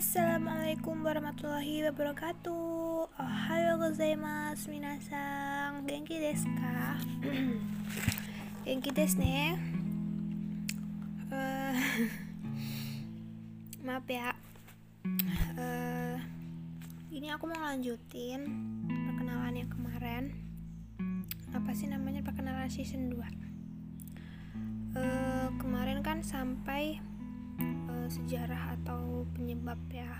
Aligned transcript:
Assalamualaikum 0.00 1.04
warahmatullahi 1.04 1.84
wabarakatuh. 1.92 3.04
Ohayo 3.20 3.76
gozaimasu 3.76 4.72
minasang 4.72 5.84
Genki 5.84 6.16
desu 6.16 6.48
ka? 6.56 6.96
Genki 8.64 8.96
desu 8.96 9.20
ne? 9.20 9.60
Uh, 11.28 11.76
Maaf 13.84 14.08
ya. 14.08 14.32
Uh, 15.60 16.16
Ini 17.12 17.36
aku 17.36 17.52
mau 17.52 17.60
lanjutin 17.60 18.48
Perkenalan 18.88 19.52
yang 19.52 19.68
kemarin. 19.68 20.32
Apa 21.52 21.76
sih 21.76 21.92
namanya 21.92 22.24
perkenalan 22.24 22.72
season 22.72 23.12
2 23.12 23.20
uh, 23.20 23.28
eh, 24.96 25.48
Kemarin 25.60 26.00
kan 26.00 26.24
sampai 26.24 26.96
sejarah 28.10 28.74
atau 28.74 29.22
penyebab 29.38 29.78
ya? 29.94 30.10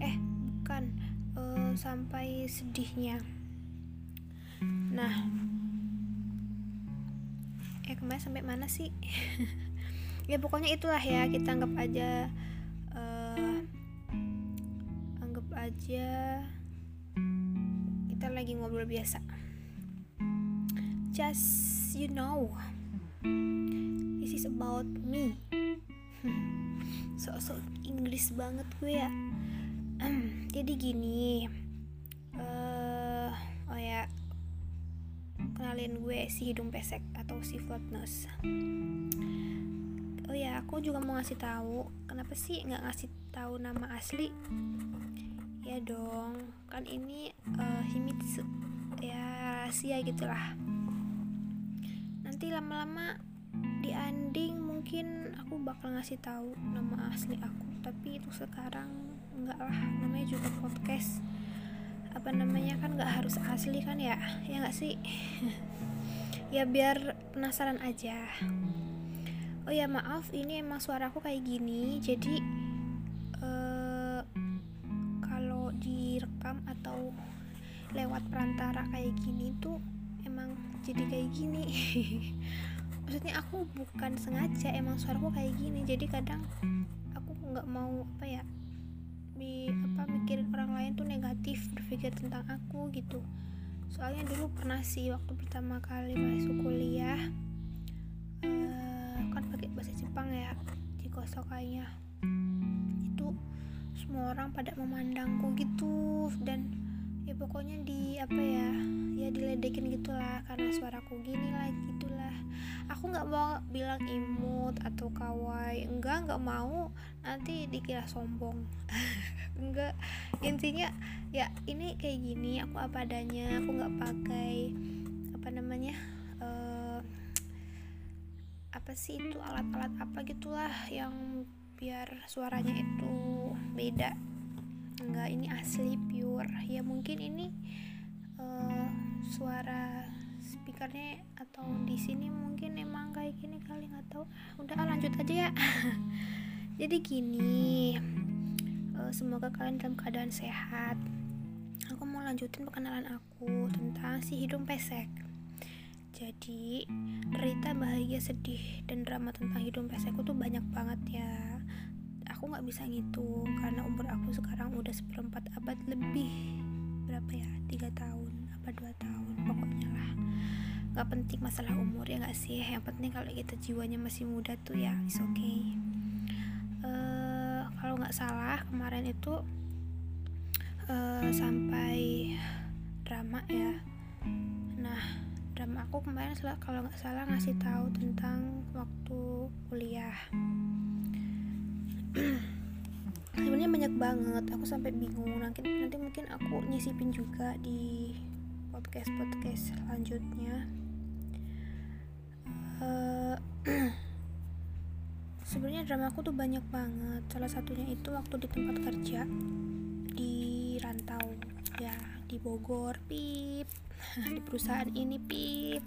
Eh 0.00 0.16
bukan. 0.16 0.88
Uh, 1.36 1.72
sampai 1.76 2.48
sedihnya. 2.48 3.20
Nah. 4.90 5.12
Eh 7.84 7.94
kemarin 7.94 8.24
sampai 8.24 8.42
mana 8.42 8.66
sih? 8.66 8.88
Ya 10.30 10.38
pokoknya 10.38 10.70
itulah 10.70 11.02
ya. 11.02 11.26
Kita 11.26 11.58
anggap 11.58 11.74
aja 11.74 12.30
uh, 12.94 13.58
anggap 15.18 15.46
aja 15.58 16.38
kita 18.06 18.26
lagi 18.30 18.54
ngobrol 18.54 18.86
biasa. 18.86 19.18
Just 21.10 21.98
you 21.98 22.06
know. 22.06 22.54
This 24.22 24.38
is 24.38 24.46
about 24.46 24.86
me 24.86 25.34
sok-sok 27.22 27.60
Inggris 27.86 28.32
banget 28.32 28.66
gue 28.80 28.92
ya. 28.96 29.10
Jadi 30.50 30.72
gini 30.74 31.44
uh, 32.36 33.30
oh 33.70 33.78
ya 33.78 34.08
kenalin 35.56 36.00
gue 36.00 36.26
si 36.32 36.50
hidung 36.50 36.72
pesek 36.72 37.04
atau 37.16 37.38
si 37.44 37.60
flat 37.60 37.84
nose. 37.92 38.26
Oh 40.30 40.36
ya 40.36 40.62
aku 40.62 40.78
juga 40.78 41.02
mau 41.02 41.18
ngasih 41.18 41.36
tahu 41.36 41.90
kenapa 42.06 42.32
sih 42.38 42.62
nggak 42.64 42.82
ngasih 42.86 43.08
tahu 43.34 43.60
nama 43.60 43.92
asli? 43.98 44.32
Ya 45.66 45.78
dong 45.84 46.50
kan 46.70 46.86
ini 46.86 47.34
uh, 47.58 47.82
himitsu 47.92 48.42
ya 48.98 49.20
rahasia 49.70 50.02
gitulah. 50.02 50.54
Nanti 52.26 52.50
lama-lama 52.50 53.18
di 53.82 53.90
ending 53.94 54.69
mungkin 54.80 55.36
aku 55.36 55.60
bakal 55.60 55.92
ngasih 55.92 56.16
tahu 56.24 56.56
nama 56.72 57.12
asli 57.12 57.36
aku. 57.36 57.68
Tapi 57.84 58.16
itu 58.16 58.32
sekarang 58.32 58.88
enggak 59.36 59.60
lah 59.60 59.76
namanya 60.00 60.24
juga 60.32 60.48
podcast. 60.56 61.20
Apa 62.16 62.32
namanya 62.32 62.80
kan 62.80 62.96
nggak 62.96 63.12
harus 63.20 63.36
asli 63.44 63.84
kan 63.84 64.00
ya? 64.00 64.16
Ya 64.48 64.64
nggak 64.64 64.72
sih? 64.72 64.96
Ya 66.50 66.64
biar 66.66 67.14
penasaran 67.36 67.78
aja. 67.78 68.26
Oh 69.68 69.70
ya 69.70 69.84
maaf 69.86 70.32
ini 70.34 70.64
emang 70.64 70.80
suaraku 70.80 71.22
kayak 71.22 71.44
gini. 71.46 72.00
Jadi 72.02 72.40
uh, 73.38 74.24
kalau 75.22 75.70
direkam 75.76 76.64
atau 76.64 77.12
lewat 77.92 78.24
perantara 78.32 78.82
kayak 78.90 79.12
gini 79.20 79.54
tuh 79.60 79.78
emang 80.24 80.56
jadi 80.82 81.04
kayak 81.06 81.28
gini 81.36 81.64
maksudnya 83.10 83.42
aku 83.42 83.66
bukan 83.74 84.14
sengaja 84.22 84.70
emang 84.70 84.94
suaraku 84.94 85.34
kayak 85.34 85.58
gini. 85.58 85.82
Jadi 85.82 86.06
kadang 86.06 86.46
aku 87.10 87.34
nggak 87.42 87.66
mau 87.66 88.06
apa 88.06 88.38
ya 88.38 88.42
di 89.34 89.66
apa 89.66 90.06
mikirin 90.06 90.46
orang 90.54 90.78
lain 90.78 90.90
tuh 90.94 91.02
negatif 91.10 91.58
berpikir 91.74 92.14
tentang 92.14 92.46
aku 92.46 92.86
gitu. 92.94 93.18
Soalnya 93.90 94.22
dulu 94.30 94.54
pernah 94.54 94.78
sih 94.86 95.10
waktu 95.10 95.26
pertama 95.34 95.82
kali 95.82 96.14
masuk 96.14 96.54
kuliah 96.62 97.18
uh, 98.46 99.18
kan 99.34 99.42
pakai 99.58 99.74
bahasa 99.74 99.90
Jepang 99.98 100.30
ya 100.30 100.54
di 101.02 101.10
kayaknya 101.10 101.90
itu 103.10 103.34
semua 103.98 104.38
orang 104.38 104.54
pada 104.54 104.70
memandangku 104.78 105.50
gitu 105.58 106.30
dan 106.46 106.70
ya 107.26 107.34
pokoknya 107.34 107.82
di 107.82 108.22
apa 108.22 108.38
ya 108.38 108.70
ya 109.18 109.34
diledekin 109.34 109.98
gitulah 109.98 110.46
karena 110.46 110.70
suaraku 110.78 111.18
gini 111.26 111.50
lah 111.50 111.66
gitulah 111.74 111.99
aku 113.00 113.16
nggak 113.16 113.32
mau 113.32 113.56
bilang 113.72 114.04
imut 114.04 114.76
atau 114.84 115.08
kawai. 115.08 115.88
Enggak 115.88 116.28
nggak 116.28 116.44
mau. 116.44 116.92
Nanti 117.24 117.64
dikira 117.64 118.04
sombong. 118.04 118.68
Enggak. 119.64 119.96
Intinya 120.44 120.92
ya 121.32 121.48
ini 121.64 121.96
kayak 121.96 122.20
gini. 122.20 122.60
Aku 122.60 122.76
apa 122.76 123.08
adanya 123.08 123.56
aku 123.56 123.72
nggak 123.72 123.96
pakai 124.04 124.76
apa 125.32 125.48
namanya 125.48 125.96
uh, 126.44 127.00
apa 128.68 128.92
sih 128.92 129.16
itu 129.16 129.40
alat-alat 129.40 129.96
apa 129.96 130.20
gitulah 130.28 130.76
yang 130.92 131.48
biar 131.80 132.28
suaranya 132.28 132.84
itu 132.84 133.16
beda. 133.80 134.12
Enggak 135.00 135.28
ini 135.32 135.48
asli 135.48 135.96
pure. 136.12 136.52
Ya 136.68 136.84
mungkin 136.84 137.16
ini 137.16 137.48
uh, 138.36 138.92
suara 139.24 140.04
speakernya 140.44 141.24
atau 141.40 141.64
di 141.88 141.96
sini 141.96 142.28
mungkin 142.28 142.49
emang 142.68 143.16
kayak 143.16 143.38
gini 143.40 143.56
kali 143.64 143.88
nggak 143.88 144.04
tahu. 144.12 144.28
Udah 144.60 144.76
lanjut 144.84 145.14
aja 145.16 145.48
ya. 145.48 145.50
Jadi 146.80 146.96
gini 147.00 147.96
uh, 149.00 149.08
semoga 149.08 149.48
kalian 149.48 149.80
dalam 149.80 149.96
keadaan 149.96 150.28
sehat. 150.28 151.00
Aku 151.88 152.04
mau 152.04 152.20
lanjutin 152.20 152.68
perkenalan 152.68 153.08
aku 153.08 153.72
tentang 153.72 154.20
si 154.20 154.44
hidung 154.44 154.68
pesek. 154.68 155.08
Jadi 156.12 156.84
cerita 157.32 157.72
bahagia 157.72 158.20
sedih 158.20 158.84
dan 158.84 159.08
drama 159.08 159.32
tentang 159.32 159.64
hidung 159.64 159.88
pesekku 159.88 160.20
tuh 160.20 160.36
banyak 160.36 160.62
banget 160.74 161.22
ya. 161.22 161.32
Aku 162.36 162.52
nggak 162.52 162.66
bisa 162.68 162.84
ngitung 162.84 163.48
karena 163.64 163.86
umur 163.88 164.04
aku 164.10 164.36
sekarang 164.36 164.76
udah 164.76 164.92
seperempat 164.92 165.48
abad 165.56 165.80
lebih. 165.88 166.60
Berapa 167.08 167.32
ya? 167.32 167.48
Tiga 167.72 167.88
tahun 167.96 168.52
apa 168.60 168.76
dua 168.76 168.92
tahun 169.00 169.34
pokoknya 169.48 169.88
lah 169.88 170.12
nggak 170.90 171.06
penting 171.06 171.38
masalah 171.38 171.70
umur 171.78 172.02
ya 172.10 172.18
nggak 172.18 172.34
sih? 172.34 172.58
Yang 172.58 172.90
penting 172.90 173.14
kalau 173.14 173.30
kita 173.30 173.54
jiwanya 173.62 173.98
masih 173.98 174.26
muda 174.26 174.58
tuh 174.66 174.74
ya 174.74 174.90
is 175.06 175.22
okay. 175.22 175.78
Uh, 176.82 177.62
kalau 177.78 177.94
nggak 177.94 178.16
salah 178.16 178.58
kemarin 178.66 179.06
itu 179.06 179.38
uh, 180.90 181.30
sampai 181.30 182.34
drama 183.06 183.38
ya. 183.46 183.78
Nah 184.82 185.02
drama 185.54 185.86
aku 185.86 186.02
kemarin 186.10 186.34
kalau 186.58 186.82
nggak 186.82 186.98
salah 186.98 187.22
ngasih 187.30 187.54
tahu 187.62 187.86
tentang 187.94 188.66
waktu 188.74 189.20
kuliah. 189.70 190.18
Sebenarnya 193.38 193.70
banyak 193.70 193.94
banget 193.94 194.44
aku 194.50 194.66
sampai 194.66 194.90
bingung. 194.90 195.38
Nanti 195.38 195.62
nanti 195.62 195.94
mungkin 196.02 196.26
aku 196.34 196.66
nyisipin 196.66 197.14
juga 197.14 197.54
di 197.62 198.10
podcast 198.74 199.12
podcast 199.14 199.62
selanjutnya 199.70 200.79
sebenarnya 205.80 205.96
drama 205.96 206.12
aku 206.12 206.20
tuh 206.28 206.36
banyak 206.36 206.64
banget. 206.68 207.22
Salah 207.32 207.48
satunya 207.48 207.88
itu 207.88 208.12
waktu 208.12 208.36
di 208.36 208.48
tempat 208.52 208.76
kerja 208.84 209.24
di 210.12 210.36
rantau. 210.76 211.24
Ya 211.80 211.96
di 212.28 212.36
Bogor. 212.36 213.00
Pip. 213.08 213.64
Di 214.28 214.44
perusahaan 214.44 214.92
ini 214.92 215.16
pip. 215.16 215.80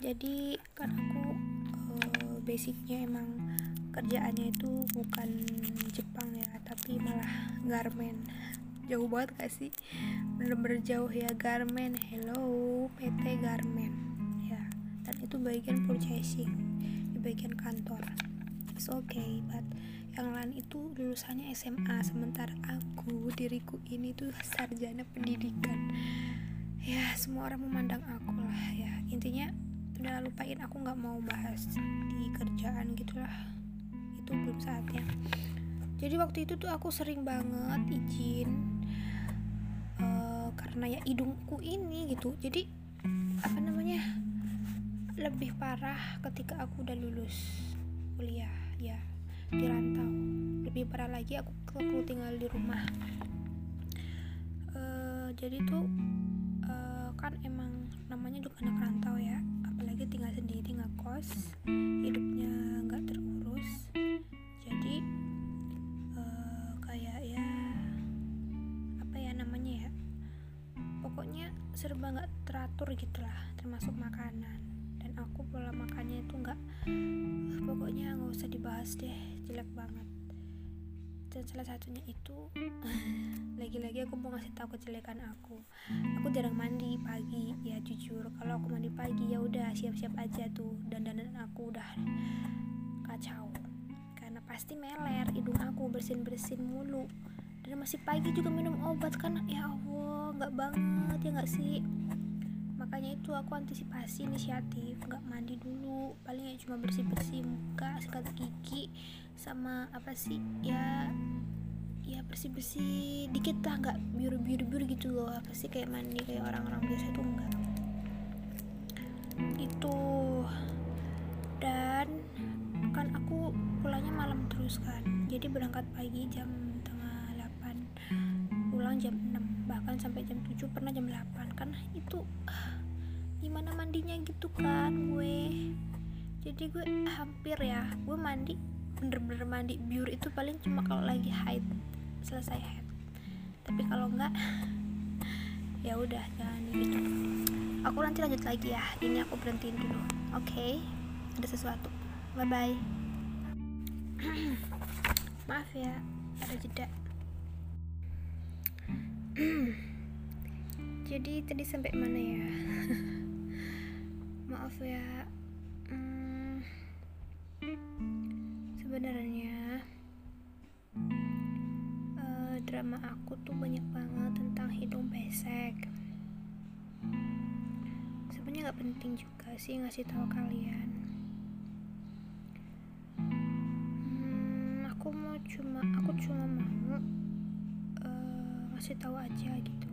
Jadi 0.00 0.56
kan 0.72 0.88
aku 0.96 1.20
uh, 2.00 2.36
basicnya 2.48 3.04
emang 3.04 3.28
kerjaannya 3.92 4.48
itu 4.48 4.88
bukan 4.96 5.44
Jepang 5.92 6.32
ya 6.32 6.48
tapi 6.64 6.96
malah 6.96 7.60
garmen. 7.68 8.24
Jauh 8.88 9.04
banget 9.04 9.36
gak 9.36 9.52
sih? 9.52 9.68
Bener-bener 10.40 10.80
ya 11.12 11.28
garmen. 11.36 12.00
Hello 12.08 12.88
PT 12.96 13.36
garmen. 13.44 13.92
Dan 15.04 15.16
itu 15.20 15.36
bagian 15.36 15.84
purchasing 15.84 16.52
di 17.12 17.20
bagian 17.20 17.52
kantor 17.52 18.00
it's 18.74 18.90
okay 18.90 19.38
but 19.46 19.62
yang 20.14 20.30
lain 20.30 20.54
itu 20.54 20.94
lulusannya 20.94 21.50
SMA 21.58 21.98
sementara 22.06 22.54
aku 22.70 23.34
diriku 23.34 23.82
ini 23.90 24.14
tuh 24.14 24.30
sarjana 24.46 25.02
pendidikan. 25.10 25.90
Ya 26.78 27.02
semua 27.18 27.50
orang 27.50 27.66
memandang 27.66 27.98
aku 28.06 28.30
lah 28.38 28.70
ya. 28.78 28.94
Intinya 29.10 29.50
udah 29.98 30.22
lupain 30.22 30.58
aku 30.62 30.78
nggak 30.86 30.98
mau 31.02 31.18
bahas 31.18 31.66
di 31.66 32.30
kerjaan 32.30 32.94
gitulah. 32.94 33.34
Itu 34.22 34.38
belum 34.38 34.58
saatnya. 34.62 35.02
Jadi 35.98 36.14
waktu 36.14 36.38
itu 36.46 36.54
tuh 36.62 36.70
aku 36.70 36.94
sering 36.94 37.26
banget 37.26 37.98
izin 37.98 38.50
uh, 39.98 40.54
karena 40.54 40.94
ya 40.94 41.00
hidungku 41.02 41.58
ini 41.58 42.14
gitu. 42.14 42.38
Jadi 42.38 42.70
apa 43.42 43.58
namanya 43.58 43.98
lebih 45.18 45.58
parah 45.58 46.22
ketika 46.22 46.62
aku 46.62 46.86
udah 46.86 46.94
lulus 46.94 47.34
kuliah 48.14 48.63
ya 48.78 48.98
di 49.54 49.64
rantau 49.70 50.08
lebih 50.64 50.90
parah 50.90 51.06
lagi 51.06 51.38
aku 51.38 51.52
aku 51.74 52.02
tinggal 52.06 52.34
di 52.34 52.46
rumah. 52.50 52.82
Uh, 54.74 55.30
jadi 55.38 55.62
tuh 55.66 55.86
uh, 56.66 57.10
kan 57.14 57.34
emang 57.46 57.86
namanya 58.10 58.42
juga 58.42 58.66
anak 58.66 58.76
rantau 58.82 59.14
ya. 59.18 59.38
Apalagi 59.62 60.06
tinggal 60.10 60.34
sendiri 60.34 60.70
ngekos 60.74 61.54
hidupnya 62.02 62.52
nggak 62.90 63.02
terurus. 63.06 63.70
Jadi 64.66 64.94
uh, 66.18 66.72
kayak 66.82 67.22
ya 67.22 67.46
apa 69.02 69.16
ya 69.18 69.30
namanya 69.38 69.86
ya 69.86 69.90
pokoknya 71.04 71.54
serba 71.78 72.10
nggak 72.10 72.30
teratur 72.48 72.88
gitulah 72.98 73.38
termasuk 73.54 73.94
makanan. 73.94 74.58
Dan 74.98 75.20
aku 75.20 75.44
pola 75.52 75.70
makannya 75.70 76.24
itu 76.24 76.34
nggak 76.34 76.58
pokoknya 77.62 77.83
usah 78.34 78.50
dibahas 78.50 78.98
deh 78.98 79.14
jelek 79.46 79.70
banget. 79.78 80.02
Dan 81.30 81.46
salah 81.46 81.66
satunya 81.66 82.02
itu 82.02 82.50
lagi-lagi 83.62 84.02
aku 84.02 84.18
mau 84.18 84.34
ngasih 84.34 84.50
tahu 84.58 84.74
kejelekan 84.74 85.22
aku. 85.22 85.62
Aku 86.18 86.34
jarang 86.34 86.58
mandi 86.58 86.98
pagi 86.98 87.54
ya 87.62 87.78
jujur. 87.78 88.26
Kalau 88.38 88.58
aku 88.58 88.74
mandi 88.74 88.90
pagi 88.90 89.30
ya 89.30 89.38
udah 89.38 89.70
siap-siap 89.70 90.18
aja 90.18 90.50
tuh. 90.50 90.74
Dan 90.90 91.06
dandan 91.06 91.30
aku 91.38 91.70
udah 91.70 91.86
kacau. 93.06 93.54
Karena 94.18 94.42
pasti 94.50 94.74
meler 94.74 95.30
hidung 95.30 95.58
aku 95.62 95.90
bersin-bersin 95.94 96.58
mulu. 96.58 97.06
Dan 97.62 97.78
masih 97.78 98.02
pagi 98.02 98.34
juga 98.34 98.50
minum 98.50 98.74
obat 98.82 99.14
kan 99.14 99.46
ya 99.46 99.70
Allah 99.70 100.34
nggak 100.34 100.52
banget 100.58 101.18
ya 101.22 101.30
nggak 101.38 101.50
sih 101.50 101.78
makanya 102.84 103.16
itu 103.16 103.32
aku 103.32 103.56
antisipasi 103.56 104.28
inisiatif 104.28 105.00
nggak 105.08 105.24
mandi 105.24 105.56
dulu 105.56 106.20
paling 106.20 106.52
ya 106.52 106.60
cuma 106.60 106.76
bersih 106.76 107.00
bersih 107.08 107.40
muka 107.40 107.96
sikat 108.04 108.28
gigi 108.36 108.92
sama 109.40 109.88
apa 109.96 110.12
sih 110.12 110.36
ya 110.60 111.08
ya 112.04 112.20
bersih 112.28 112.52
bersih 112.52 113.32
dikit 113.32 113.56
lah 113.64 113.80
nggak 113.80 113.96
biru 114.12 114.36
biru 114.36 114.68
biru 114.68 114.84
gitu 114.84 115.16
loh 115.16 115.32
apa 115.32 115.48
sih 115.56 115.72
kayak 115.72 115.88
mandi 115.88 116.20
kayak 116.28 116.44
orang-orang 116.44 116.84
biasa 116.84 117.06
tuh 117.16 117.24
enggak 117.24 117.52
itu 119.56 119.98
dan 121.64 122.08
kan 122.92 123.08
aku 123.16 123.48
pulangnya 123.80 124.12
malam 124.12 124.44
terus 124.52 124.76
kan 124.84 125.00
jadi 125.24 125.48
berangkat 125.48 125.88
pagi 125.96 126.28
jam 126.28 126.52
tengah 126.84 127.32
8 127.64 128.76
pulang 128.76 129.00
jam 129.00 129.16
6 129.32 129.53
bahkan 129.74 129.98
sampai 129.98 130.22
jam 130.22 130.38
7 130.46 130.70
pernah 130.70 130.94
jam 130.94 131.10
8 131.10 131.58
kan 131.58 131.74
itu 131.98 132.22
gimana 133.42 133.74
mandinya 133.74 134.14
gitu 134.22 134.46
kan 134.54 135.10
gue. 135.10 135.74
Jadi 136.46 136.62
gue 136.70 136.84
hampir 137.10 137.58
ya 137.58 137.90
gue 138.06 138.14
mandi 138.14 138.54
bener-bener 138.94 139.42
mandi. 139.42 139.74
Biur 139.82 140.06
itu 140.06 140.30
paling 140.30 140.62
cuma 140.62 140.86
kalau 140.86 141.02
lagi 141.02 141.34
haid 141.34 141.66
selesai 142.22 142.54
haid. 142.54 142.86
Tapi 143.66 143.82
kalau 143.90 144.06
enggak 144.14 144.30
ya 145.82 145.98
udah 145.98 146.24
jangan 146.38 146.62
gitu 146.72 146.98
aku 147.84 147.98
nanti 148.00 148.24
lanjut 148.24 148.40
lagi 148.40 148.72
ya 148.72 148.84
ini 149.02 149.20
aku 149.20 149.34
berhentiin 149.42 149.76
dulu. 149.76 149.98
Oke 150.38 150.46
okay? 150.46 150.72
ada 151.36 151.46
sesuatu. 151.50 151.90
Bye 152.38 152.46
bye 152.46 152.74
maaf 155.50 155.68
ya 155.76 155.92
ada 156.40 156.54
jeda 156.56 156.86
jadi 161.10 161.42
tadi 161.42 161.66
sampai 161.66 161.90
mana 161.90 162.14
ya? 162.22 162.50
Maaf 164.54 164.78
ya. 164.78 165.26
Hmm, 165.90 166.62
sebenarnya 168.78 169.82
uh, 172.14 172.62
drama 172.62 173.02
aku 173.02 173.34
tuh 173.42 173.58
banyak 173.58 173.82
banget 173.90 174.38
tentang 174.38 174.70
hidung 174.70 175.10
pesek. 175.10 175.90
Sebenarnya 178.30 178.70
nggak 178.70 178.78
penting 178.86 179.18
juga 179.18 179.50
sih 179.58 179.82
ngasih 179.82 180.06
tahu 180.06 180.30
kalian. 180.30 180.90
Hmm, 183.18 184.86
aku 184.94 185.10
mau 185.10 185.34
cuma 185.42 185.82
aku 185.82 186.14
cuma 186.22 186.46
mau 186.46 187.02
ngasih 188.74 188.98
tahu 188.98 189.14
aja 189.14 189.54
gitu. 189.62 189.90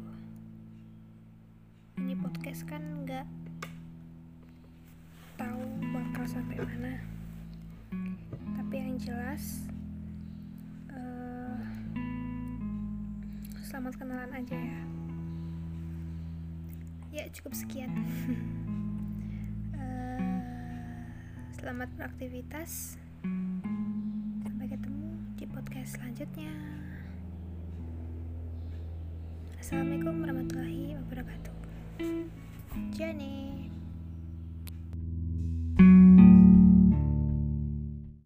Ini 2.01 2.18
podcast 2.18 2.66
kan 2.66 2.81
nggak 3.06 3.30
tahu 5.38 5.62
bakal 5.94 6.25
sampai 6.25 6.57
mana. 6.57 6.98
Tapi 8.57 8.74
yang 8.81 8.98
jelas 8.98 9.69
uh, 10.89 11.62
selamat 13.62 14.01
kenalan 14.01 14.33
aja 14.33 14.57
ya. 14.57 14.81
Ya 17.13 17.25
cukup 17.38 17.54
sekian. 17.54 17.94
Uh, 19.77 20.42
selamat 21.62 21.94
beraktivitas. 22.01 22.98
Sampai 24.42 24.74
ketemu 24.74 25.22
di 25.38 25.45
podcast 25.45 26.01
selanjutnya 26.01 26.81
Assalamualaikum 29.72 30.28
warahmatullahi 30.28 31.00
wabarakatuh. 31.00 31.56
Jenny 32.92 33.71